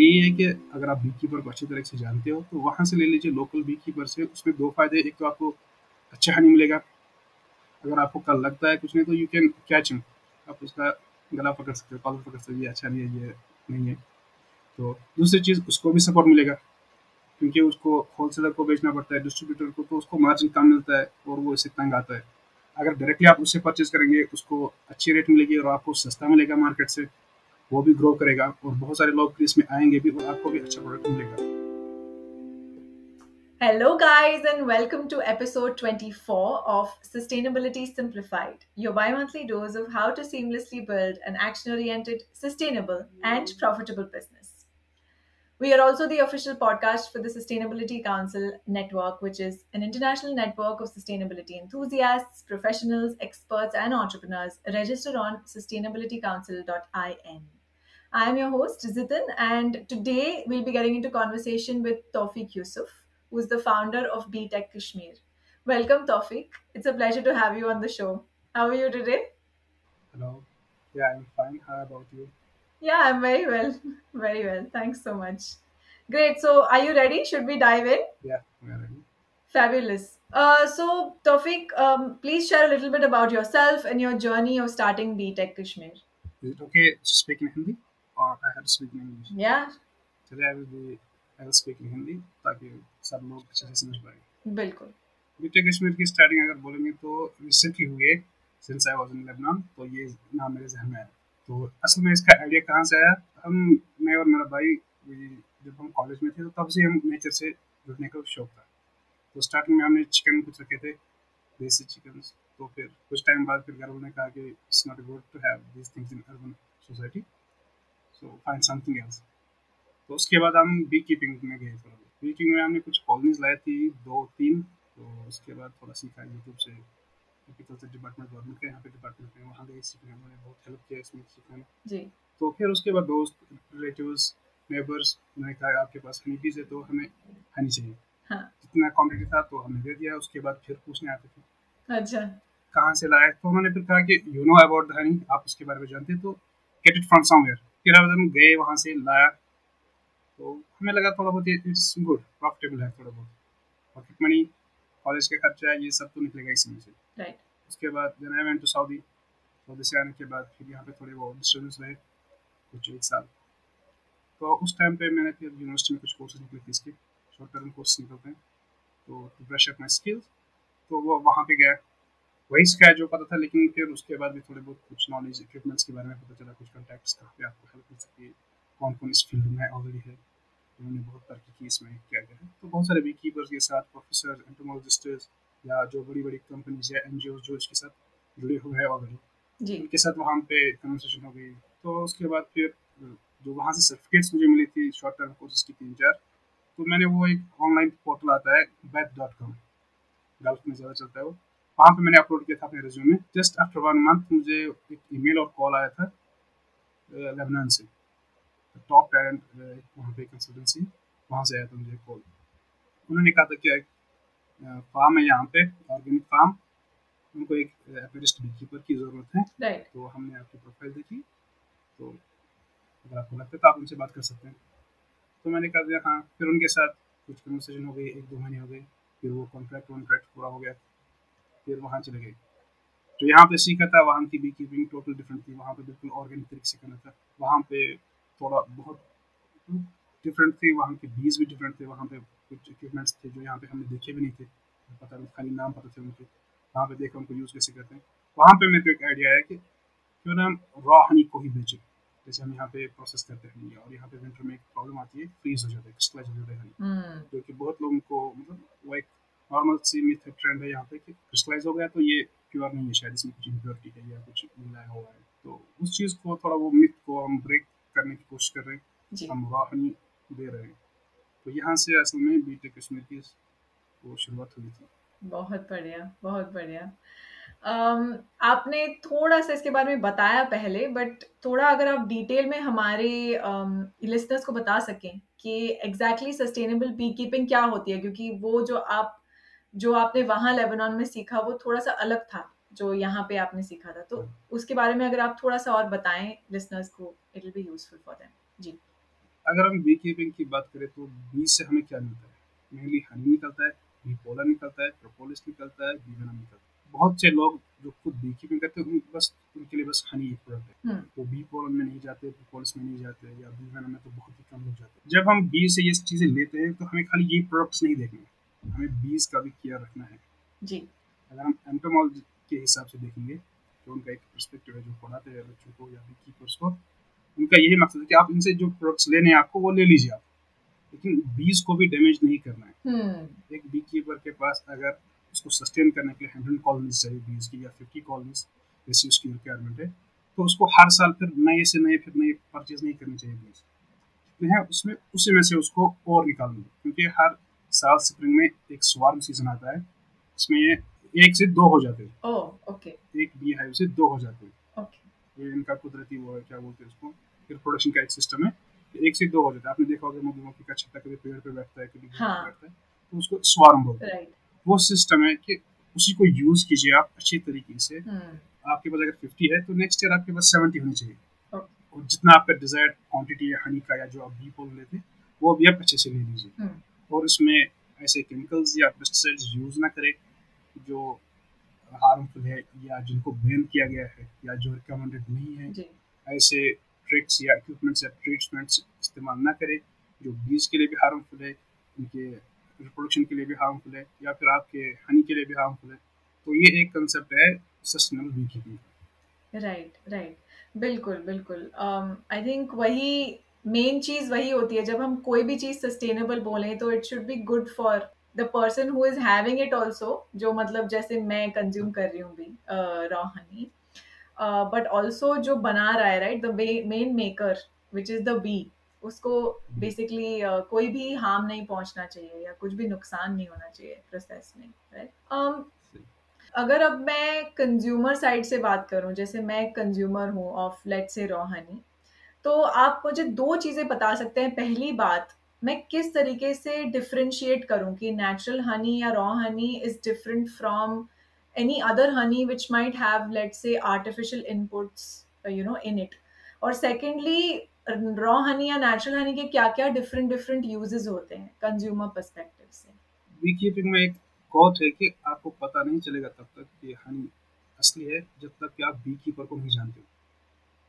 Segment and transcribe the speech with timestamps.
[0.00, 2.84] यही है कि अगर आप बी कीपर को अच्छी तरह से जानते हो तो वहाँ
[2.84, 5.50] से ले लीजिए लोकल बी कीपर से, उसमें दो फ़ायदे एक तो आपको
[6.12, 6.76] अच्छा हनी मिलेगा।
[7.84, 10.02] अगर आपको कल लगता है कुछ नहीं तो यू कैन कैच हिम
[10.46, 10.90] आप उसका
[11.32, 13.34] गला पकड़ सकते हो कॉलर पकड़ सकते हो, ये अच्छा नहीं है, ये
[13.70, 13.94] नहीं है।
[14.78, 16.54] तो दूसरी चीज़, उसको भी सपोर्ट मिलेगा,
[17.40, 21.10] क्योंकि उसको होलसेलर को बेचना पड़ता है डिस्ट्रीब्यूटर को तो उसको मार्जिन कम मिलता है
[21.28, 22.22] और वो इससे तंग आता है।
[22.76, 26.88] अगर डायरेक्टली आप उससे परचेज करेंगे, उसको अच्छी रेट मिलेगी और आपको सस्ता मिलेगा मार्केट
[26.88, 27.04] से।
[27.73, 30.81] वो भी ग्रो करेगा और बहुत सारे लोग इसमें आएंगे भी और आपको भी अच्छा
[30.81, 31.53] प्रोडक्ट मिलेगा
[33.61, 39.93] Hello, guys, and welcome to episode 24 of Sustainability Simplified, your bi monthly dose of
[39.93, 44.51] how to seamlessly build an action oriented, sustainable, and profitable business.
[45.57, 50.35] We are also the official podcast for the Sustainability Council Network, which is an international
[50.35, 57.41] network of sustainability enthusiasts, professionals, experts, and entrepreneurs registered on sustainabilitycouncil.in.
[58.12, 62.88] I am your host, Zitan, and today we'll be getting into conversation with Tawfiq Yusuf,
[63.30, 65.12] who is the founder of BTech Kashmir.
[65.64, 66.48] Welcome, Tawfiq.
[66.74, 68.24] It's a pleasure to have you on the show.
[68.52, 69.26] How are you today?
[70.12, 70.42] Hello.
[70.92, 71.60] Yeah, I'm fine.
[71.68, 72.28] How about you?
[72.80, 73.78] Yeah, I'm very well.
[74.12, 74.66] Very well.
[74.72, 75.42] Thanks so much.
[76.10, 76.40] Great.
[76.40, 77.24] So, are you ready?
[77.24, 78.00] Should we dive in?
[78.24, 79.04] Yeah, we are ready.
[79.52, 80.18] Fabulous.
[80.32, 84.68] Uh, so, Tawfiq, um, please share a little bit about yourself and your journey of
[84.68, 85.92] starting BTech Kashmir.
[86.42, 87.76] Is it okay to speak in Hindi
[88.20, 89.30] or I have to speak in English?
[89.44, 89.68] Yeah,
[90.30, 90.98] Today I will be
[91.38, 92.68] I will speak in Hindi ताकि
[93.10, 94.88] सब लोग अच्छे से समझ पाए। बिल्कुल।
[95.40, 98.16] BTech Kashmir की starting अगर बोलेंगे तो रिसेंटली हुई है
[98.68, 100.04] since I was in Lebanon तो ये
[100.40, 101.08] नाम मेरे जहन में आया।
[101.48, 103.14] तो असल में इसका आइडिया कहाँ से आया?
[103.44, 103.54] हम
[104.06, 104.74] मैं और मेरा भाई
[105.64, 108.66] जब हम कॉलेज में थे तो तब से हम नेचर से जुड़ने का शौक था।
[109.36, 110.92] तो स्टार्टिंग में हमने चिकन कुछ रखे थे
[111.60, 112.20] देसी चिकन
[112.58, 115.38] तो फिर कुछ टाइम बाद फिर घर वालों ने कहा कि it's not good to
[115.46, 116.54] have these things in urban
[116.88, 117.20] society
[118.22, 119.22] so find something else
[120.10, 123.40] तो उसके बाद हम बी कीपिंग में गए थोड़ा बी कीपिंग में हमने कुछ कॉलोनीज
[123.40, 123.76] लाई थी
[124.06, 128.90] दो तीन। तो उसके बाद थोड़ा सीखा यूट्यूब से। एग्रीकल्चर डिपार्टमेंट गवर्नमेंट का यहाँ पे
[128.90, 131.98] डिपार्टमेंट है वहाँ गए सीखने उन्होंने बहुत हेल्प किया इसमें सीखने में। जी।
[132.40, 133.36] तो फिर उसके बाद दोस्त
[133.74, 134.34] रिलेटिव्स
[134.70, 137.06] नेबर्स उन्होंने कहा आपके पास हनी पीस है तो हमें
[137.58, 137.94] हनी चाहिए।
[138.30, 142.20] हाँ। जितना क्वान्टिटी था तो हमने दे दिया उसके बाद फिर पूछने आते थे। अच्छा।
[142.74, 143.30] कहाँ से लाए?
[143.32, 146.12] तो उन्होंने फिर कहा कि you know about the honey आप इसके बारे में जानते
[146.12, 151.10] हैं तो गेट इट फ्रॉम समवेयर फिर हम गए वहाँ से लाया तो हमें लगा
[151.10, 153.28] थोड़ा बहुत इट्स गुड प्रॉफिटेबल है थोड़ा बहुत।
[153.96, 154.42] पॉकेट मनी
[155.06, 158.44] कॉलेज का खर्चा ये सब तो निकलेगा इसी में से। राइट उसके बाद then I
[158.44, 161.94] went to Saudi Saudi से आने के बाद फिर यहाँ पे थोड़े वो डिस्टर्बेंस रहे
[161.94, 163.22] कुछ एक साल।
[164.40, 166.90] तो उस टाइम पे मैंने फिर यूनिवर्सिटी में कुछ कोर्सेज निकले थे इसके
[167.38, 168.36] शॉर्ट टर्म कोर्स निकलते हैं।
[169.08, 170.24] तो to brush up my skills
[170.90, 171.74] तो वो वहाँ पे गया।
[172.50, 175.84] वही सिखाया जो पता था लेकिन फिर उसके बाद भी थोड़े बहुत कुछ नॉलेज इक्विपमेंट्स
[175.84, 178.30] के बारे में पता चला कुछ कॉन्टैक्ट्स कहाँ पे आपको हेल्प मिल सकती है।
[178.80, 180.16] कौन कौन इस फ़ील्ड में ऑलरेडी है
[180.78, 183.82] उन्होंने बहुत तरक्की की इसमें क्या क्या है। तो बहुत सारे बी कीपर्स के साथ
[183.92, 185.28] प्रोफेसर एंटोमोलॉजिस्ट्स
[185.64, 187.90] या जो बड़ी बड़ी कंपनीज़ या एन जो इसके साथ
[188.38, 192.72] जुड़े हुए हैं ऑलरेडी उनके साथ वहाँ पे कन्वर्सेशन हो गई। तो उसके बाद फिर
[193.44, 196.12] जो वहाँ से सर्टिफिकेट्स मुझे मिली थी शॉर्ट टर्म कोर्सेज की तीन चार
[196.78, 199.52] तो मैंने वो एक ऑनलाइन पोर्टल आता है बैथ डॉट कॉम
[200.40, 201.36] गल्फ में ज़्यादा चलता है वो।
[201.80, 205.38] वहाँ पे मैंने अपलोड किया था अपने resume just after one month मुझे एक ईमेल
[205.38, 206.04] और कॉल आया था
[207.12, 207.84] लेबनान से।
[208.88, 209.42] टॉप टैलेंट
[209.98, 210.80] वहाँ पे कंसल्टेंसी
[211.30, 212.20] वहाँ से आया था मुझे कॉल
[213.10, 213.86] उन्होंने कहा था कि एक
[214.94, 215.64] फार्म है यहाँ पे
[215.94, 216.54] ऑर्गेनिक फार्म
[217.34, 219.42] उनको एक एपरिस्ट बी कीपर की ज़रूरत है।
[219.94, 221.18] तो हमने आपकी प्रोफ़ाइल देखी।
[221.98, 224.56] तो अगर आपको लगता है तो आप उनसे बात कर सकते हैं।
[225.44, 226.94] तो मैंने कहा दिया हाँ फिर उनके साथ
[227.28, 228.80] कुछ कन्वर्सेशन हो गई एक दो महीने हो गए
[229.22, 230.72] फिर वो कॉन्ट्रैक्ट वॉन्ट्रैक्ट पूरा हो गया।
[231.70, 232.34] फिर वहाँ चले गए।
[233.20, 236.10] तो यहाँ पे सीखा था वहाँ की बी कीपिंग टोटल डिफरेंट थी वहाँ पे बिल्कुल
[236.20, 239.02] ऑर्गेनिक तरीके से करना था। वहाँ पे थोड़ा बहुत
[240.24, 243.58] डिफरेंट थे वहाँ के बीज भी डिफरेंट थे वहाँ पे कुछ इक्विपमेंट्स थे जो यहाँ
[243.58, 244.44] पे हमने देखे भी नहीं थे।
[245.02, 248.02] पता नहीं खाली नाम पता थे उनके। वहाँ पे देखा उनको यूज़ कैसे करते हैं।
[248.38, 250.48] वहाँ पे मेरे को एक आइडिया आया कि क्यों ना
[250.88, 251.78] रॉ हनी को ही बेचें।
[252.26, 254.98] जैसे हम यहाँ पे प्रोसेस करते हैं हनी और यहाँ पे विंटर में एक प्रॉब्लम
[254.98, 257.82] आती है फ्रीज हो जाता है क्रिस्टलाइज हो जाता है हनी हम्म। जो कि बहुत
[257.82, 259.06] लोगों को मतलब वो एक
[259.50, 262.86] नॉर्मल सी मिथ ट्रेंड है यहाँ पे कि क्रिस्टलाइज हो गया तो ये प्योर नहीं
[262.86, 266.36] है शायद इसमें कुछ इम्प्योरिटी है या कुछ मिलाया हुआ है। तो उस चीज़ को
[266.44, 267.64] थोड़ा वो मिथ को हम ब्रेक
[267.96, 270.78] करने की कोशिश कर रहे हैं। हम रॉ दे रहे हैं।
[271.46, 273.22] तो यहाँ से असल में बी टेक कश्मीर की
[274.04, 274.86] वो शुरुआत हुई थी।
[275.22, 276.90] बहुत बढ़िया बहुत बढ़िया।
[277.62, 282.58] um, आपने थोड़ा सा इसके बारे में बताया पहले बट थोड़ा अगर आप डिटेल में
[282.60, 283.08] हमारे
[284.04, 288.76] लिसनर्स को बता सकें कि एग्जैक्टली सस्टेनेबल बी कीपिंग क्या होती है क्योंकि वो जो
[288.76, 289.19] आप
[289.74, 293.62] जो आपने वहाँ लेबनान में सीखा वो थोड़ा सा अलग था जो यहाँ पे आपने
[293.62, 297.44] सीखा था। तो उसके बारे में अगर आप थोड़ा सा और बताएँ लिसनर्स को it
[297.44, 298.78] will be useful for them जी।
[299.46, 302.34] अगर हम बी कीपिंग की बात करें तो बीज से हमें क्या मिलता है?
[302.72, 303.70] मेनली हनी निकलता है
[304.04, 307.90] बी पोलर निकलता है प्रोपोलिस निकलता है बी वेनम निकलता है। बहुत से लोग जो
[308.04, 311.24] खुद बी कीपिंग करते हैं बस उनके लिए बस हनी एक प्रोडक्ट है। हम्म, वो
[311.24, 314.30] बी पोलन में नहीं जाते प्रोपोलिस में नहीं जाते या बी वेनम में तो बहुत
[314.30, 317.04] ही कम लोग जाते हैं। जब हम बी से ये चीज़ें लेते हैं तो हमें
[317.04, 318.18] खाली ये प्रोडक्ट्स नहीं देखने
[318.62, 320.18] हमें बीज का भी केयर रखना है।
[320.62, 320.78] जी।
[321.32, 325.42] अगर हम एंटोमोलॉजी के हिसाब से देखेंगे तो उनका एक परस्पेक्टिव है जो पढ़ाते हैं
[325.42, 326.68] बच्चों को या बीकीपर्स को।
[327.38, 330.10] उनका यही मकसद है कि आप इनसे जो प्रोडक्ट्स लेने हैं आपको वो ले लीजिए
[330.10, 330.22] आप।
[330.94, 334.98] लेकिन बीज को भी डैमेज नहीं करना है। हम्म, एक बी कीपर के पास अगर
[335.34, 338.46] उसको सस्टेन करने के लिए हंड्रेड कॉलोनीज चाहिए बीज की या फिफ्टी कॉलोनीज
[338.88, 339.88] जैसी उसकी रिक्वायरमेंट है
[340.38, 343.54] तो उसको हर साल फिर नए से नए फिर नए परचेज नहीं करने चाहिए बीज
[343.54, 347.36] जितने हैं उसमें उसी में से उसको और निकालना क्योंकि हर
[347.72, 349.78] साल स्प्रिंग में एक स्वार्म सीज़न आता है
[350.40, 350.72] इसमें ये
[351.26, 352.34] एक से दो हो जाते हैं। Oh
[352.68, 352.90] okay.
[353.22, 356.58] एक बी हाइव से दो हो जाते हैं। ओके। ये इनका कुदरती वो है क्या
[356.58, 357.14] बोलते हैं उसको?
[357.48, 358.52] फिर प्रोडक्शन का एक सिस्टम है।
[358.96, 361.50] एक से दो हो जाता है। आपने देखा होगा मधुमक्खी का छत्ता कभी पेड़ पे
[361.50, 362.72] बैठता है कभी हाँ। बैठता है।
[363.12, 364.26] तो उसको स्वार्म बोलते हैं।
[364.66, 365.62] वो सिस्टम है कि
[365.96, 368.38] उसी को यूज़ कीजिए आप अच्छे तरीके से। हम्म,
[368.72, 371.16] आपके पास अगर 50 है तो नेक्स्ट ईयर आपके पास 70 होनी चाहिए।
[371.54, 375.04] और जितना आपका डिजायर्ड क्वांटिटी है हनी का या जो आप बी पोल लेते हैं
[375.42, 376.72] वो भी आप अच्छे से ले लीजिए। हम्म,
[377.12, 377.66] और इसमें
[378.00, 380.12] ऐसे केमिकल्स या पेस्टिसाइड्स यूज़ ना करें
[380.88, 381.20] जो
[381.92, 386.72] हार्मफुल है या जिनको बैन किया गया है या जो रिकमेंडेड नहीं है ऐसे
[387.08, 389.78] ट्रिक्स या इक्विपमेंट्स या ट्रीटमेंट्स इस्तेमाल ना करें
[390.24, 391.54] जो बीज के लिए भी हार्मफुल है
[391.98, 395.90] उनके रिप्रोडक्शन के लिए भी हार्मफुल है या फिर आपके हनी के लिए भी हार्मफुल
[395.90, 395.96] है।
[396.46, 397.48] तो ये एक कंसेप्ट है
[397.84, 400.36] sustainable beekeeping right right
[400.76, 405.56] बिल्कुल बिल्कुल। आई um, थिंक वही मेन चीज़ वही होती है जब हम कोई भी
[405.56, 409.74] चीज़ सस्टेनेबल बोलें तो it should be good for the person who is having it
[409.74, 412.56] also जो मतलब जैसे मैं कंज्यूम कर रही हूँ भी
[413.08, 413.70] रॉ हनी
[414.72, 416.54] बट ऑल्सो जो बना रहा है right the
[416.86, 417.58] main maker
[417.94, 418.70] which is the bee
[419.02, 419.40] उसको
[419.78, 424.02] बेसिकली uh, कोई भी हार्म नहीं पहुँचना चाहिए या कुछ भी नुकसान नहीं होना चाहिए
[424.10, 425.64] प्रोसेस में राइट
[426.54, 431.26] अगर अब मैं कंज्यूमर साइड से बात करूँ जैसे मैं कंज्यूमर हूँ of let's say
[431.26, 431.80] raw honey
[432.44, 437.64] तो आप मुझे दो चीज़ें बता सकते हैं। पहली बात मैं किस तरीके से डिफरेंशिएट
[437.64, 441.06] करूँ कि नेचुरल हनी या raw honey is different from
[441.84, 446.14] other honey which might have let's say artificial inputs uh, you know in it.
[446.62, 447.42] और secondly
[448.18, 452.66] रॉ हनी या नेचुरल हनी के क्या क्या डिफरेंट डिफरेंट यूजेस होते हैं कंज्यूमर पर्सपेक्टिव
[452.72, 452.88] से।
[453.42, 454.14] बी में एक
[454.52, 457.28] कोच है कि आपको पता नहीं चलेगा तब तक कि हनी
[457.78, 460.06] असली है जब तक कि आप बी कीपर को नहीं जानते हो।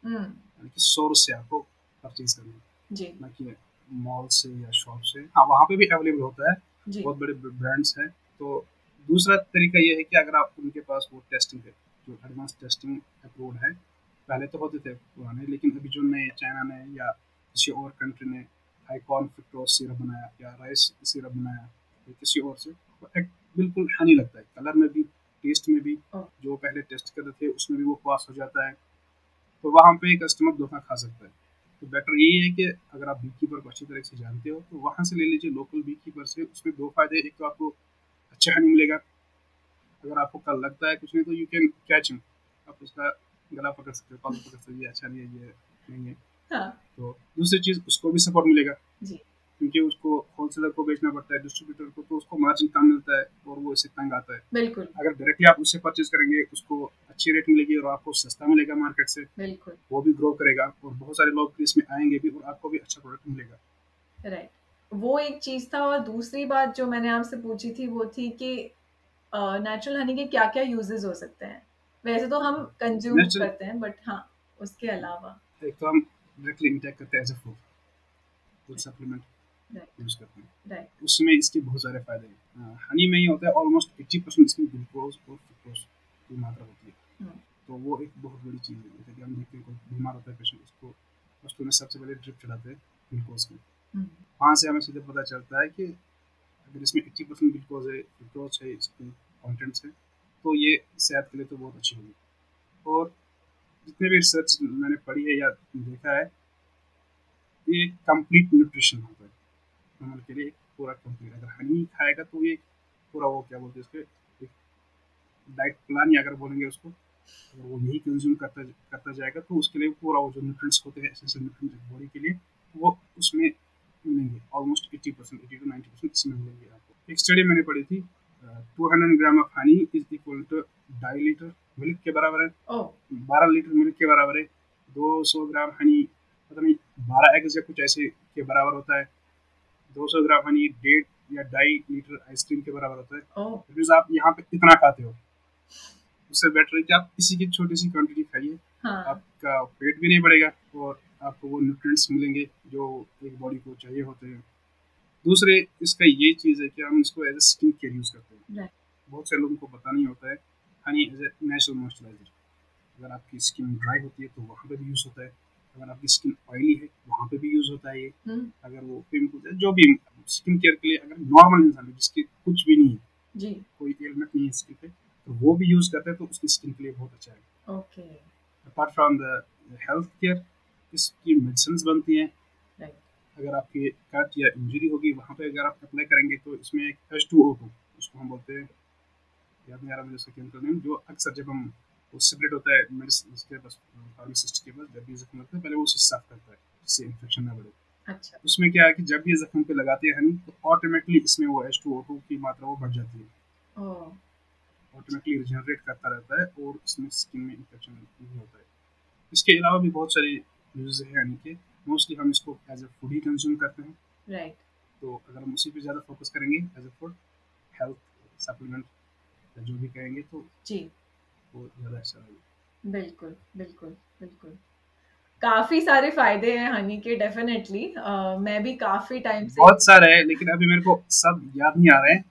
[0.05, 1.59] यानी कि सोर्स से आपको
[2.03, 2.61] परचेज करना है।
[2.91, 3.55] जी। ना कि
[3.89, 6.55] मॉल से या शॉप से। हाँ वहाँ पे भी अवेलेबल होता है।
[7.01, 8.65] बहुत बड़े ब्रांड्स हैं। तो
[9.09, 11.73] दूसरा तरीका ये है कि अगर आप उनके पास वो टेस्टिंग है
[12.07, 13.71] जो एडवांस टेस्टिंग अप्रूव्ड है
[14.27, 17.11] पहले तो होते थे पुराने लेकिन अभी जो नए चाइना ने या
[17.55, 18.39] किसी और कंट्री ने
[18.89, 21.63] हाईकॉन फ्रिक्टोज सिरप बनाया या राइस सिरप बनाया
[22.07, 25.81] या किसी और से वो एक बिल्कुल हनी लगता है। कलर में भी टेस्ट में
[25.81, 25.97] भी
[26.43, 28.73] जो पहले टेस्ट करते थे उसमें भी वो पास हो जाता है।
[29.63, 31.31] तो वहाँ पे कस्टमर धोखा खा सकता है।
[31.81, 32.63] तो बेटर यही है कि
[32.93, 35.51] अगर आप बी कीपर को अच्छी तरह से जानते हो तो वहाँ से ले लीजिए
[35.51, 37.69] लोकल बी कीपर से उसमें दो फ़ायदे एक तो आपको
[38.31, 38.95] अच्छा हनी मिलेगा।
[40.03, 42.19] अगर आपको कल लगता है कुछ नहीं तो यू कैन कैच हिम
[42.67, 43.09] आप उसका
[43.51, 45.53] गला पकड़ सकते हो कॉलर पकड़ सकते हो अच्छा नहीं है ये
[45.89, 46.15] नहीं है।
[46.51, 48.73] हाँ। तो दूसरी चीज़ उसको भी सपोर्ट मिलेगा।
[49.61, 53.25] क्योंकि उसको होलसेलर को बेचना पड़ता है डिस्ट्रीब्यूटर को तो उसको मार्जिन कम मिलता है
[53.47, 56.85] और वो इससे तंग आता है। बिल्कुल। अगर डायरेक्टली आप उससे परचेज करेंगे उसको
[57.21, 60.93] अच्छी रेट मिलेगी और आपको सस्ता मिलेगा मार्केट से। बिल्कुल। वो भी ग्रो करेगा और
[60.93, 63.57] बहुत सारे लोग इसमें आएँगे भी और आपको भी अच्छा प्रोडक्ट मिलेगा।
[64.19, 64.49] राइट
[64.91, 68.53] वो एक चीज़ था और दूसरी बात जो मैंने आपसे पूछी थी वो थी कि
[69.33, 71.61] नेचुरल हनी के क्या क्या यूजेस हो सकते हैं।
[72.03, 74.21] वैसे तो हम कंज्यूम करते हैं बट हाँ
[74.59, 77.55] उसके अलावा। एक तो हम डायरेक्टली इंटेक करते हैं as a food
[78.67, 79.21] food supplement
[80.01, 83.53] use करते हैं। राइट उसमें इसके बहुत सारे फ़ायदे हैं। हनी में ही होता है
[83.61, 85.79] ऑलमोस्ट एट्टी परसेंट इसमें ग्लूकोज और फ्रुक्टोज
[86.29, 86.99] की मात्रा होती है।
[87.67, 90.31] तो वो एक बहुत बड़ी चीज़ है जैसे कि हम देखते हैं कोई बीमार होता
[90.31, 90.93] है पेशेंट उसको
[91.43, 92.77] उसको में सबसे पहले ड्रिप चढ़ाते हैं
[93.11, 93.55] ग्लूकोज की
[93.93, 94.07] हम्म,
[94.41, 98.59] वहाँ से हमें सीधे पता चलता है कि अगर इसमें एट्टी परसेंट ग्लूकोज है फ्रुक्टोज
[98.63, 99.09] है इसके
[99.43, 99.91] कॉन्टेंट्स है
[100.45, 102.13] तो ये सेहत के लिए तो बहुत अच्छी होगी।
[102.85, 103.13] और
[103.87, 106.23] जितने भी रिसर्च मैंने पढ़ी है या देखा है
[107.67, 109.29] ये कंप्लीट न्यूट्रिशन होता है।
[109.99, 112.55] ह्यूमन के लिए पूरा कंप्लीट अगर हनी खाएगा तो ये
[113.13, 113.99] पूरा वो क्या बोलते हैं उसके
[114.45, 114.49] एक
[115.49, 116.89] डाइट प्लान या अगर बोलेंगे उसको
[117.55, 121.09] वो नहीं कंज्यूम करता करता जाएगा तो उसके लिए पूरा वो जो न्यूट्रिएंट्स होते हैं
[121.11, 122.39] एसेंशियल न्यूट्रिएंट्स बॉडी के लिए
[122.75, 123.49] वो उसमें
[124.05, 127.83] मिलेंगे। Almost eighty percent eighty to ninety percent इसमें मिलेंगे आपको। एक स्टडी मैंने पढ़ी
[127.83, 127.99] थी
[128.77, 130.61] two hundred gram of honey is equal to
[131.01, 132.83] ढाई लीटर मिल्क के बराबर है। ओ
[133.31, 134.43] बारह लीटर मिल्क के बराबर है।
[134.95, 136.01] दो सौ ग्राम हनी
[136.51, 136.73] पता नहीं
[137.07, 139.03] बारह एग्स या कुछ ऐसे के बराबर होता है।
[139.95, 143.21] दो सौ ग्राम हनी डेढ़ या ढाई लीटर आइसक्रीम के बराबर होता है।
[143.57, 145.15] बिकॉज़ आप यहाँ पे इतना खाते हो।
[146.31, 150.07] उससे बेटर है कि आप किसी की छोटी सी क्वांटिटी खाइए। हाँ। आपका पेट भी
[150.07, 152.85] नहीं बढ़ेगा और आपको वो न्यूट्रिएंट्स मिलेंगे जो
[153.23, 154.43] एक बॉडी को चाहिए होते हैं।
[155.25, 158.69] दूसरे इसका ये चीज़ है कि हम इसको as a skin care use करते हैं।
[159.09, 160.35] बहुत से लोगों को पता नहीं होता है
[160.85, 162.29] honey as a natural moisturiser
[162.99, 165.31] अगर आपकी स्किन ड्राई होती है तो वहाँ पे भी यूज़ होता है।
[165.75, 169.03] अगर आपकी स्किन ऑयली है वहाँ पे भी यूज़ होता है ये। हम्म, अगर वो
[169.11, 169.95] पिम्पल है जो भी
[170.27, 173.95] स्किन केयर के लिए अगर नॉर्मल इंसान है जिसके कुछ भी नहीं है जी। कोई
[174.01, 174.87] एलमेंट नहीं है स्किन पे
[175.27, 178.01] तो वो भी यूज़ करते हैं तो उसकी स्किन के लिए बहुत अच्छा है। Okay
[178.67, 179.43] apart from the
[179.81, 180.43] health care
[180.93, 182.27] इसकी मेडिसिन बनती हैं।
[182.79, 182.95] राइट
[183.37, 186.97] अगर आपकी कट या इंजरी होगी वहाँ पे अगर आप अप्लाई करेंगे तो इसमें एक
[187.13, 188.69] एच टू ओ टू उसको हम बोलते हैं
[189.67, 191.71] याद नहीं आ रहा मुझे उसका केमिकल नेम जो अक्सर जब हम
[192.13, 193.77] वो सेपरेट होता है मेडिसिन उसके पास
[194.17, 197.05] फार्मासिस्ट के पास जब भी जख्म लगता है पहले वो उसे साफ़ करता है जिससे
[197.05, 197.71] इन्फेक्शन ना बढ़े।
[198.07, 201.47] अच्छा। उसमें क्या है कि जब ये जख्म पे लगाते हैं हनी तो ऑटोमेटिकली इसमें
[201.47, 204.11] वो एच टू ओ टू की मात्रा वो बढ़ जाती है। ओह
[204.93, 208.65] ऑटोमेटिकली रिजनरेट करता रहता है और इसमें स्किन में इन्फेक्शन नहीं होता है।
[209.33, 211.53] इसके अलावा भी बहुत सारे यूजेस हैं हनी के
[211.87, 214.55] मोस्टली हम इसको एज ए फ़ूड ही कंज्यूम करते हैं। राइट
[215.01, 217.15] तो अगर हम उसी पे ज़्यादा फोकस करेंगे as a food
[217.73, 217.97] health
[218.39, 218.85] supplement
[219.55, 220.79] या जो भी कहेंगे तो जी।
[221.53, 224.57] वो ज़्यादा अच्छा रहेगा। बिल्कुल बिल्कुल बिल्कुल।
[225.41, 230.11] काफ़ी सारे फ़ायदे हैं हनी के डेफिनेटली uh, मैं भी काफ़ी टाइम से बहुत सारे
[230.13, 232.23] हैं लेकिन अभी मेरे को सब याद नहीं आ रहे हैं।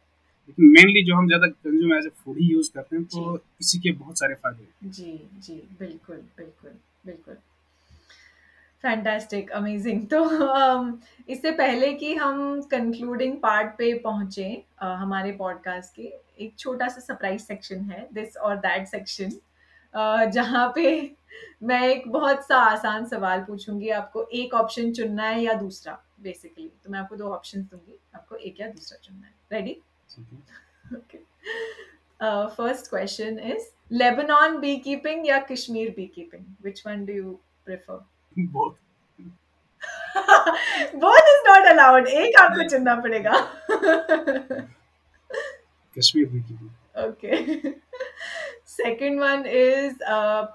[0.48, 3.78] लेकिन मेनली जो हम ज़्यादा कंज्यूम एज ए फ़ूड ही यूज़ करते हैं तो इसी
[3.78, 6.70] के बहुत सारे फ़ायदे हैं। जी जी बिल्कुल बिल्कुल
[7.06, 7.36] बिल्कुल।
[8.84, 10.92] फैंटास्टिक अमेजिंग तो um,
[11.28, 14.46] इससे पहले कि हम कंक्लूडिंग पार्ट पे पहुँचे
[14.84, 16.12] uh, हमारे पॉडकास्ट के
[16.44, 19.38] एक छोटा सा सरप्राइज़ सेक्शन है दिस और दैट सेक्शन
[20.34, 20.86] जहाँ पे
[21.62, 26.68] मैं एक बहुत सा आसान सवाल पूछूँगी आपको एक ऑप्शन चुनना है या दूसरा बेसिकली
[26.84, 29.76] तो मैं आपको दो ऑप्शन दूँगी आपको एक या दूसरा चुनना है। Ready
[30.93, 31.21] Okay.
[32.19, 36.45] Uh, first question is Lebanon beekeeping या Kashmir beekeeping?
[36.61, 37.99] Which one do you prefer?
[38.37, 38.77] बहुत
[41.01, 42.07] Both is not allowed.
[42.07, 43.33] एक आपको चुनना पड़ेगा.
[45.97, 46.69] कश्मीर भी की
[47.07, 47.75] okay.
[48.65, 50.47] Second one is uh,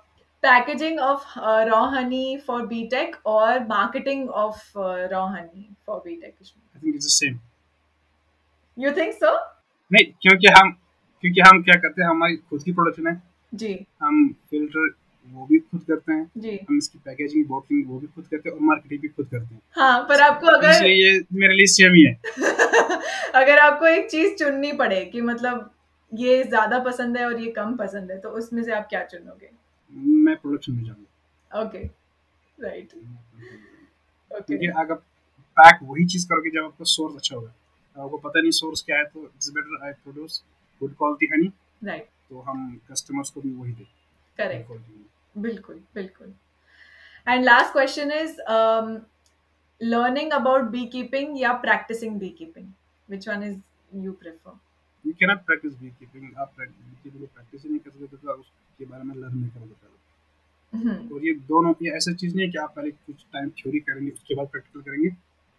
[0.42, 6.34] packaging of uh, raw honey for BTech or marketing of uh, raw honey for BTech
[6.38, 6.64] Kashmir.
[6.76, 7.38] I think it's same
[8.77, 9.31] You think so?
[9.91, 10.71] नहीं क्योंकि हम
[11.23, 13.21] क्योंकि हम क्या करते हैं हमारी खुद की प्रोडक्शन है।
[13.53, 14.93] जी। हम फ़िल्टर
[15.27, 18.55] वो भी खुद करते हैं। जी। हम इसकी पैकेजिंग बोटलिंग वो भी खुद करते हैं
[18.55, 22.03] और मार्केटिंग भी खुद करते हैं। हाँ पर आपको अगर ये मेरे लिए सेम ही
[22.03, 22.13] है।
[23.41, 25.69] अगर आपको एक चीज़ चुननी पड़े कि मतलब
[26.11, 29.49] ये ज़्यादा पसंद है और ये कम पसंद है तो उसमें से आप क्या चुनोगे?
[30.25, 31.83] मैं प्रोडक्शन में जाऊँगा। ओके
[32.57, 32.93] राइट
[34.31, 34.95] ओके अगर
[35.57, 37.53] पैक वही चीज़ करोगे जब आपका सोर्स अच्छा होगा।
[37.95, 40.43] आपको पता नहीं सोर्स क्या है तो it's better I produce
[40.81, 41.51] good quality honey
[41.83, 42.57] right तो हम
[42.91, 43.85] कस्टमर्स को भी वही दें।
[44.37, 44.71] करेक्ट
[45.37, 46.33] बिल्कुल बिल्कुल।
[47.27, 48.41] And last question is
[49.81, 52.67] learning about bee keeping या practicing bee keeping
[53.09, 53.57] which one is
[54.03, 54.59] you prefer
[55.05, 59.15] you cannot practice bee keeping आप कीपिंग प्रैक्टिस नहीं कर सकते तो उसके बारे में
[59.15, 59.93] लर्न नहीं करोगे पहले।
[61.15, 64.11] और ये दोनों ये ऐसा चीज़ नहीं है कि आप पहले कुछ टाइम थ्योरी करेंगे
[64.11, 65.09] उसके बाद प्रैक्टिकल करेंगे।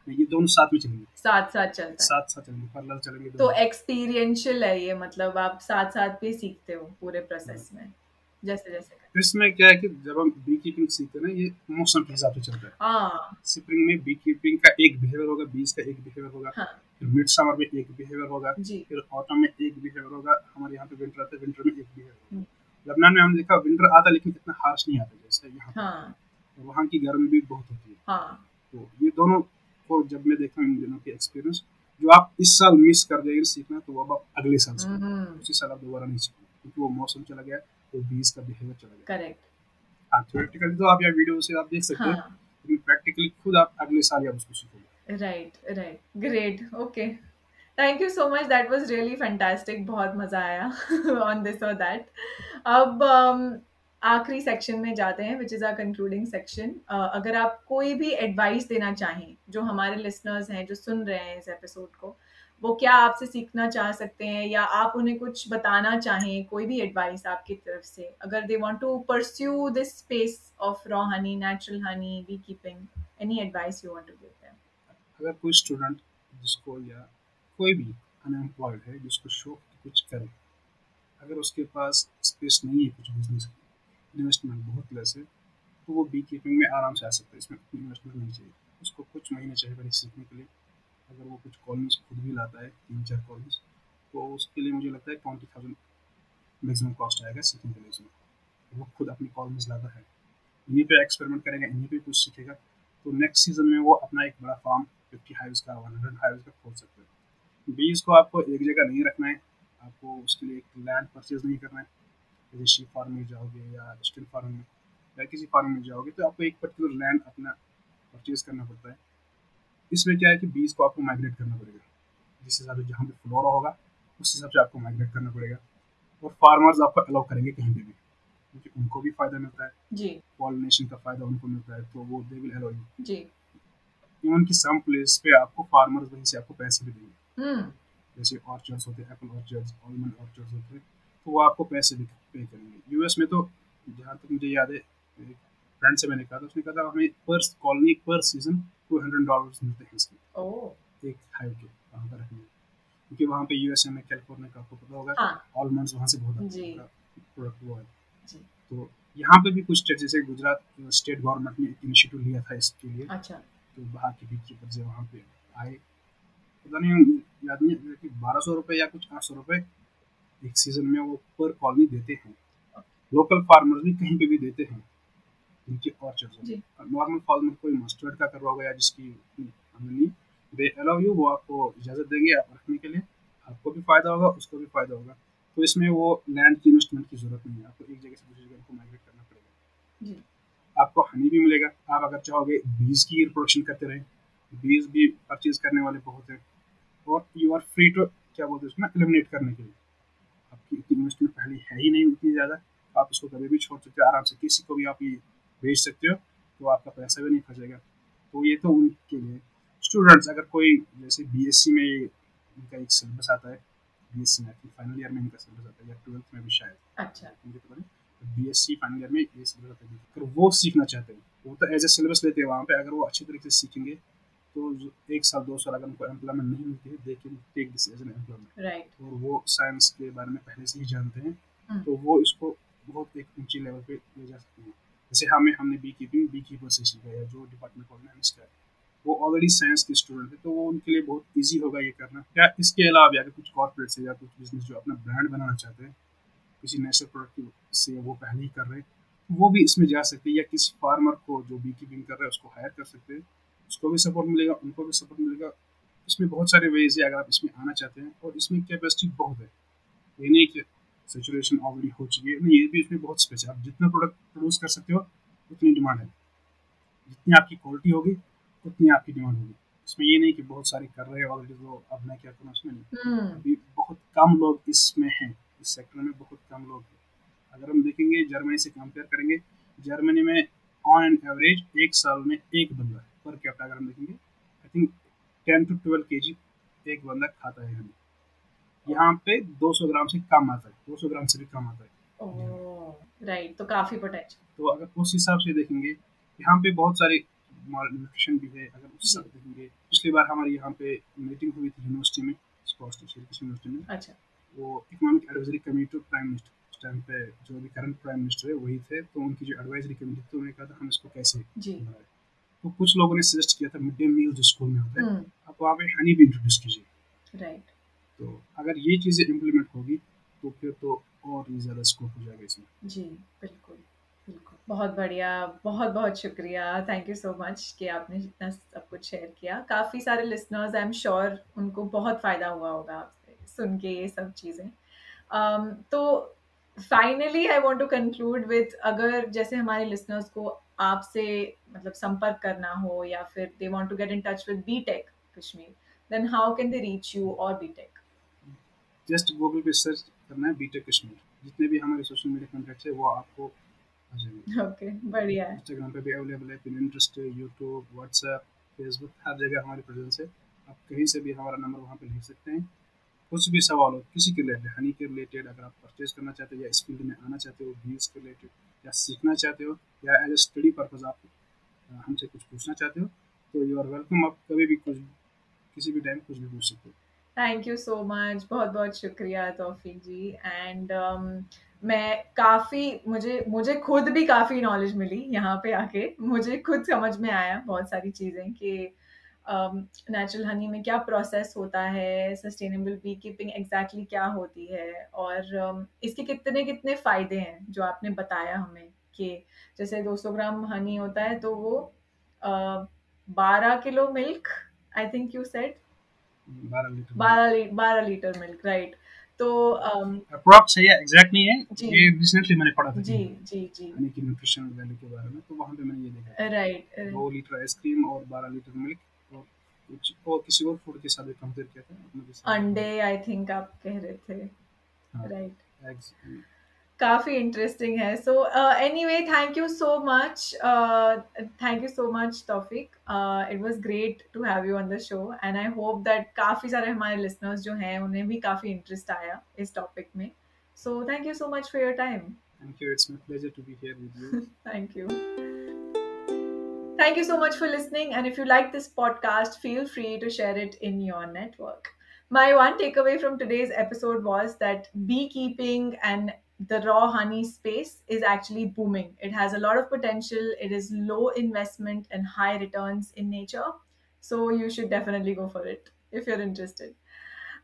[0.08, 3.50] ये दोनों साथ में चलेंगे। साथ साथ चलता है। साथ साथ चलेंगे पैरेलल चलेंगे तो
[3.62, 7.92] एक्सपीरियंशियल है ये मतलब आप साथ साथ भी सीखते हो पूरे प्रोसेस में
[8.42, 12.02] जैसे जैसे इसमें क्या है कि जब हम बी कीपिंग सीखते हैं ना ये मौसम
[12.02, 15.72] के हिसाब से चलता है। हाँ। स्प्रिंग में बी कीपिंग का एक बिहेवियर होगा बीस
[15.72, 16.66] का एक बिहेवियर होगा हाँ।
[17.00, 20.86] फिर मिड समर में एक बिहेवियर होगा फिर ऑटम में एक बिहेवियर होगा हमारे यहाँ
[20.86, 22.44] पे विंटर आता है विंटर में एक बिहेवियर हम्म।
[22.86, 26.14] लबनान में हमने देखा विंटर आता है लेकिन इतना हार्श नहीं आता जैसे यहाँ हाँ।
[26.58, 29.40] वहाँ की गर्मी भी बहुत होती है। हाँ। तो ये दोनों
[29.88, 31.62] को जब मैं देखता हूँ इन दिनों के एक्सपीरियंस
[32.02, 35.40] जो आप इस साल मिस कर जाएँगे सीखना तो अब आप अगले साल सीखेंगे हम्म।
[35.40, 38.74] उसी साल आप दोबारा नहीं सीखेंगे क्योंकि वो मौसम चला गया तो बीज का बिहेवियर
[38.74, 39.44] चला गया। करेक्ट
[40.12, 43.56] हाँ थ्योरेटिकली तो आप या वीडियो से आप देख सकते हैं हाँ। लेकिन प्रैक्टिकली खुद
[43.56, 47.06] आप अगले साल या उसको सीखोगे। Right right great okay
[47.78, 50.66] thank you so much that was really fantastic बहुत मज़ा आया
[51.22, 52.06] ऑन दिस और दैट
[52.66, 53.42] अब um,
[54.02, 58.68] आखिरी सेक्शन में जाते हैं which is our concluding section अगर आप कोई भी एडवाइस
[58.68, 62.16] देना चाहें, जो हमारे लिसनर्स हैं, जो सुन रहे हैं इस एपिसोड को,
[62.62, 66.80] वो क्या आपसे सीखना चाह सकते हैं, या आप उन्हें कुछ बताना चाहें, कोई भी
[66.80, 71.82] एडवाइस आपकी तरफ़ से, अगर they want to pursue this space of raw honey natural
[71.82, 74.54] honey bee keeping any advice you want to give them
[75.20, 76.00] अगर कोई स्टूडेंट
[76.32, 77.08] जिसको या
[77.58, 77.92] कोई भी
[78.26, 80.28] अनएम्प्लॉयड है, जिसको शौक कुछ करे,
[81.20, 83.65] अगर उसके पास स्पेस नहीं है कुछ बिज़नेस की
[84.16, 85.22] इन्वेस्टमेंट बहुत लेस है
[85.88, 89.02] तो वो बी कीपिंग में आराम से आ सकता है, इसमें इन्वेस्टमेंट नहीं चाहिए। उसको
[89.12, 90.46] कुछ महीने चाहिए पहले सीखने के लिए।
[91.08, 93.60] अगर वो कुछ कॉलम्स खुद भी लाता है, तीन चार कॉलम्स
[94.14, 95.76] तो उसके लिए मुझे लगता है ट्वेंटी थाउज़ेंड
[96.62, 98.08] मैक्सिमम कॉस्ट आएगा सीखने के लिए उसमें।
[98.72, 100.04] वो खुद अपनी कॉलम्स लाता है।
[100.68, 102.52] इन्हीं पे एक्सपेरिमेंट करेगा, इन्हीं पे कुछ सीखेगा।
[103.06, 106.44] तो नेक्स्ट सीज़न में वो अपना एक बड़ा फार्म फिफ्टी हाइव्स का वन हंड्रेड हाइव्स
[106.44, 107.08] का खोल सकते हैं।
[107.68, 109.40] बीज को आपको एक जगह नहीं रखना है।
[109.80, 111.86] आपको उसके लिए एक लैंड परचेज नहीं करना है।
[112.52, 114.64] जैसे शीप फार्म में जाओगे या स्टिल फार्म में
[115.18, 117.50] या किसी फार्म में जाओगे तो आपको एक पर्टिकुलर लैंड अपना
[118.14, 118.98] परचेज करना पड़ता है।
[119.92, 121.78] इसमें क्या है कि बीज को आपको माइग्रेट करना पड़ेगा।
[122.42, 123.76] जिस हिसाब से जहाँ पे फ्लोरा होगा
[124.20, 125.56] उस हिसाब से आपको माइग्रेट करना पड़ेगा।
[126.22, 130.08] और फार्मर्स आपको अलाउ करेंगे कहीं पे भी क्योंकि उनको भी फ़ायदा मिलता है। जी।
[130.38, 133.16] पॉलिनेशन का फ़ायदा उनको मिलता है तो वो दे विल अलाउ यू जी।
[134.24, 137.70] इवन की सम प्लेस पे आपको फार्मर्स वहीं से आपको पैसे भी देंगे। हम्म।
[138.16, 140.82] जैसे ऑर्चर्ड्स होते हैं एप्पल ऑर्चर्ड्स आलमंड ऑर्चर्ड्स होते हैं।
[141.26, 143.42] तो वो आपको पैसे भी पे करेंगे। यूएस में तो
[143.86, 144.78] जहाँ तक मुझे याद है
[145.18, 148.58] फ्रेंड से मैंने कहा था उसने कहा था हमें पर कॉलोनी पर सीज़न
[148.90, 153.54] टू हंड्रेड डॉलर मिलते हैं इसके। एक हाइव के वहाँ पर रखने। क्योंकि वहाँ पे
[153.54, 156.36] यूएसए में कैलिफ़ोर्निया का आपको पता होगा हाँ। ऑलमंड्स वहाँ से बहुत
[157.34, 157.84] प्रोडक्ट वो है।
[158.72, 160.62] तो यहाँ पे भी कुछ स्टेट जैसे गुजरात
[160.94, 164.82] स्टेट गवर्नमेंट ने इनिशिएटिव लिया था इसके लिए। अच्छा। तो बाहर के बीच कीपर से
[164.82, 165.22] वहाँ पे
[165.56, 169.58] आए। पता नहीं याद नहीं बारह सौ रुपये या कुछ आठ सौ रुपये
[170.42, 172.34] एक सीज़न में वो पर कॉलोनी देते हैं।
[173.12, 174.82] लोकल फार्मर्स भी कहीं पे भी देते हैं।
[175.68, 176.50] उनके ऑर्चर्ड।
[176.92, 180.06] नॉर्मल फार्मर कोई मस्टर्ड का करवा होगा या जिसकी उतनी
[180.52, 183.02] दे अलाउ यू वो आपको इजाज़त देंगे आप रखने के लिए।
[183.48, 185.16] आपको भी फ़ायदा होगा उसको भी फ़ायदा होगा।
[185.56, 188.44] तो इसमें वो लैंड की इन्वेस्टमेंट की ज़रूरत नहीं है। आपको एक जगह से दूसरी
[188.44, 190.22] जगह को माइग्रेट करना पड़ेगा। जी।
[190.76, 194.04] आपको हनी भी मिलेगा। आप अगर चाहोगे बीज की रिप्रोडक्शन करते रहें।
[194.52, 196.44] बीज भी परचेज करने वाले बहुत हैं।
[197.08, 199.72] और यू आर फ्री टू क्या बोलते हैं उसमें एलिमिनेट करने के लिए।
[200.72, 202.60] आपकी इन्वेस्टमेंट पहले है ही नहीं उतनी ज़्यादा।
[202.96, 205.10] आप इसको कभी भी छोड़ सकते हो आराम से किसी को भी आप ये
[205.62, 206.14] बेच सकते हो
[206.60, 209.40] तो आपका पैसा भी नहीं फंसेगा तो ये तो उनके लिए।
[209.84, 213.56] स्टूडेंट्स अगर कोई जैसे बीएससी में इनका एक सिलेबस आता है
[214.10, 216.50] बी एस सी में फाइनल ईयर में इनका सिलेबस आता है या ट्वेल्थ में भी
[216.50, 219.98] शायद। अच्छा। मुझे पता नहीं B S C final year में ये सिलेबस आता है।
[220.16, 222.90] अगर वो सीखना चाहते हैं वो तो एज ए सिलेबस लेते हैं वहाँ पे अगर
[222.90, 223.98] वो अच्छी तरीके से सीखेंगे
[224.56, 227.88] तो एक साल दो साल अगर उनको एम्प्लॉयमेंट नहीं मिलती है they can take this
[227.88, 231.36] as an employment right और वो साइंस के बारे में पहले से ही जानते हैं
[231.70, 234.70] हम्म। तो वो इसको बहुत एक ऊँची लेवल पे ले जा सकते हैं।
[235.12, 238.48] जैसे हमें हमने बी कीपिंग बी कीपर से सीखा है जो डिपार्टमेंट हम इसका
[239.06, 242.24] वो ऑलरेडी साइंस के स्टूडेंट है तो वो उनके लिए बहुत ईजी होगा ये करना।
[242.38, 245.84] या इसके अलावा अगर कुछ कॉर्पोरेट से या कुछ बिज़नेस जो अपना ब्रांड बनाना चाहते
[245.84, 245.94] हैं
[246.62, 248.86] किसी नेचुरल प्रोडक्ट से वो पहले ही कर रहे हैं
[249.30, 252.14] तो वो भी इसमें जा सकते हैं या किसी फार्मर को जो बी कीपिंग कर
[252.14, 253.20] रहा है उसको हायर कर सकते हैं।
[253.68, 255.50] उसको भी सपोर्ट मिलेगा उनको भी सपोर्ट मिलेगा।
[256.08, 259.38] इसमें बहुत सारे वेज है अगर आप इसमें आना चाहते हैं और इसमें कैपेसिटी बहुत
[259.38, 259.50] है।
[260.20, 260.62] ये नहीं कि
[261.08, 264.14] सेचुरेशन ऑलरेडी हो चुकी है। नहीं ये भी इसमें बहुत स्पेस है। आप जितना प्रोडक्ट
[264.32, 265.06] प्रोड्यूस कर सकते हो
[265.50, 266.06] उतनी डिमांड है।
[267.08, 268.16] जितनी आपकी क्वालिटी होगी
[268.64, 269.54] उतनी आपकी डिमांड होगी।
[269.88, 272.52] इसमें ये नहीं कि बहुत सारे कर रहे हैं ऑलरेडी तो अब मैं क्या करूँ
[272.52, 276.82] उसमें नहीं। हम्म। अभी बहुत कम लोग इसमें हैं। इस सेक्टर में बहुत कम लोग
[276.82, 276.98] हैं।
[277.54, 279.36] अगर हम देखेंगे जर्मनी से कंपेयर करेंगे
[279.78, 280.48] जर्मनी में
[280.84, 284.90] ऑन एन एवरेज एक साल में एक बंदा पर कैप्टा अगर हम देखेंगे। I think
[285.46, 286.36] ten to twelve K G
[286.86, 287.94] एक बंदा खाता है हमें।
[288.86, 291.90] यहाँ पे 200 ग्राम से कम आता है 200 ग्राम से भी कम आता है।
[293.22, 297.16] राइट तो काफ़ी पोटेंशियल तो अगर उस हिसाब से देखेंगे यहाँ पे बहुत सारे
[297.52, 301.68] न्यूट्रिशन भी है अगर उस हिसाब से देखेंगे। पिछली बार हमारी यहाँ पे मीटिंग हुई
[301.68, 304.12] थी यूनिवर्सिटी में यूनिवर्सिटी में। अच्छा।
[304.56, 308.54] वो economic advisory committee prime minister उस टाइम पे जो भी करंट प्राइम मिनिस्टर है
[308.56, 311.72] वही थे। तो उनकी जो एडवाइजरी कमेटी थी उन्होंने कहा था हम इसको कैसे जी।
[311.72, 312.04] बनाए?
[312.66, 315.08] तो कुछ लोगों ने सजेस्ट किया था मिड डे मील जो स्कूल में होता है
[315.08, 317.70] हम्म। आप वहाँ पे हनी भी इंट्रोड्यूस कीजिए। राइट
[318.20, 319.96] तो अगर ये चीज़ें इम्प्लीमेंट होगी
[320.42, 323.02] तो फिर तो और भी ज़्यादा स्कोप हो जाएगा इसमें। जी
[323.40, 323.76] बिल्कुल
[324.28, 325.30] बिल्कुल। बहुत बढ़िया
[325.64, 330.00] बहुत बहुत शुक्रिया। थैंक यू सो मच कि आपने इतना सब कुछ शेयर किया। काफ़ी
[330.00, 334.32] सारे लिसनर्स आई एम श्योर उनको बहुत फ़ायदा हुआ होगा आपसे सुन के ये सब
[334.32, 334.70] चीज़ें।
[335.34, 336.02] um, तो
[336.78, 340.48] finally I want to conclude with अगर जैसे हमारे लिसनर्स को
[340.80, 341.24] आपसे
[341.72, 345.10] मतलब संपर्क करना हो या फिर they want to get in touch with B tech
[345.38, 345.74] Kashmir
[346.10, 347.98] then how can they reach you और बी टेक
[349.08, 352.92] जस्ट गूगल पे सर्च करना है बीटेक कश्मीर जितने भी हमारे सोशल मीडिया कॉन्टैक्ट्स है
[352.92, 353.52] वो आपको
[354.62, 355.54] ओके बढ़िया है.
[355.54, 358.40] इंस्टाग्राम पे भी अवेलेबल है पिनिंटरेस्ट यूट्यूब व्हाट्सएप
[358.78, 360.26] फेसबुक हर जगह हमारी प्रेजेंस है.
[360.68, 362.68] आप कहीं से भी हमारा नंबर वहाँ पे लिख सकते हैं.
[363.32, 366.56] कुछ भी सवाल हो, किसी के रिलेटेड हनी के रिलेटेड अगर आप परचेज करना चाहते
[366.56, 368.50] हो या इस फ़ील्ड में आना चाहते हो बीज के रिलेटेड
[368.84, 371.18] या सीखना चाहते हो या एज ए स्टडी पर्पज आप
[372.06, 373.06] हमसे कुछ पूछना चाहते हो
[373.54, 374.98] तो यू आर वेलकम आप कभी भी कुछ
[375.76, 376.94] किसी भी टाइम कुछ भी पूछ सकते हो।
[377.36, 380.92] थैंक यू सो मच बहुत बहुत शुक्रिया तौफीक जी। एंड
[381.82, 387.16] मैं काफ़ी, मुझे मुझे खुद भी काफ़ी नॉलेज मिली यहाँ पे आके। मुझे खुद समझ
[387.20, 388.94] में आया बहुत सारी चीज़ें कि
[389.48, 395.10] नेचुरल um, हनी में क्या प्रोसेस होता है सस्टेनेबल बी कीपिंग एग्जैक्टली क्या होती है?
[395.14, 399.30] और um, इसके कितने कितने फ़ायदे हैं जो आपने बताया हमें कि
[399.78, 401.78] जैसे 200 ग्राम हनी होता है तो वो
[403.28, 404.48] बारह kilo milk
[404.98, 405.78] I think you set
[406.48, 408.96] बारह लीटर मिल्क राइट
[409.40, 413.84] तो अप्रोक्स um, है एग्जैक्ट नहीं है ये रिसेंटली मैंने पढ़ा था जी जी जी।
[413.84, 417.30] यानी कि न्यूट्रिशनल वैल्यू के बारे में तो वहाँ पे मैंने ये देखा। राइट दो
[417.30, 418.98] लीटर आइसक्रीम और बारह लीटर मिल्क
[419.88, 422.52] कुछ और किसी और फ़ूड के साथ भी कंपेयर किया था?
[422.54, 424.44] अंडे आई थिंक आप कह रहे थे।
[425.14, 426.44] राइट
[427.00, 428.46] काफ़ी इंटरेस्टिंग है। So
[429.04, 430.54] anyway thank you so much
[431.62, 432.96] thank you so much Taufiq
[433.52, 436.90] it was great to have you on the show and I hope that काफ़ी सारे
[436.90, 440.30] हमारे लिसनर्स जो हैं उन्हें भी काफ़ी इंटरेस्ट आया इस टॉपिक में।
[440.76, 442.92] So thank you so much for your time Thank you.
[442.92, 444.48] It's my pleasure to be here with you.
[444.64, 445.65] Thank you.
[446.98, 448.12] Thank you so much for listening.
[448.14, 451.88] And if you like this podcast, feel free to share it in your network.
[452.30, 458.22] My one takeaway from today's episode was that beekeeping and the raw honey space is
[458.22, 459.16] actually booming.
[459.20, 460.54] It has a lot of potential.
[460.60, 463.70] It is low investment and high returns in nature.
[464.20, 466.94] So you should definitely go for it if you're interested.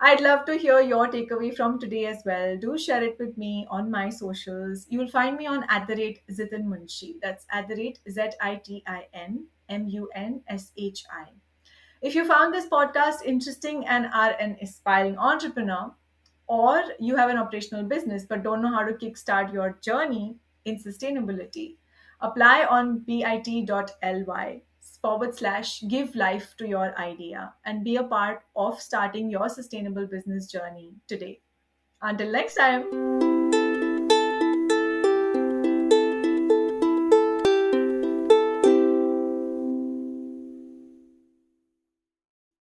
[0.05, 2.57] I'd love to hear your takeaway from today as well.
[2.57, 4.85] Do share it with me on my socials.
[4.89, 7.21] You will find me on at the rate Zitin Munshi.
[7.23, 11.27] That's at the rate Z I T I N M U N S H I.
[12.01, 15.95] If you found this podcast interesting and are an aspiring entrepreneur,
[16.49, 20.35] or you have an operational business but don't know how to kickstart your journey
[20.65, 21.77] in sustainability,
[22.21, 24.63] apply on bit.ly
[25.03, 30.07] forward slash give life to your idea and be a part of starting your sustainable
[30.07, 31.41] business journey today.
[32.01, 33.32] Until next time.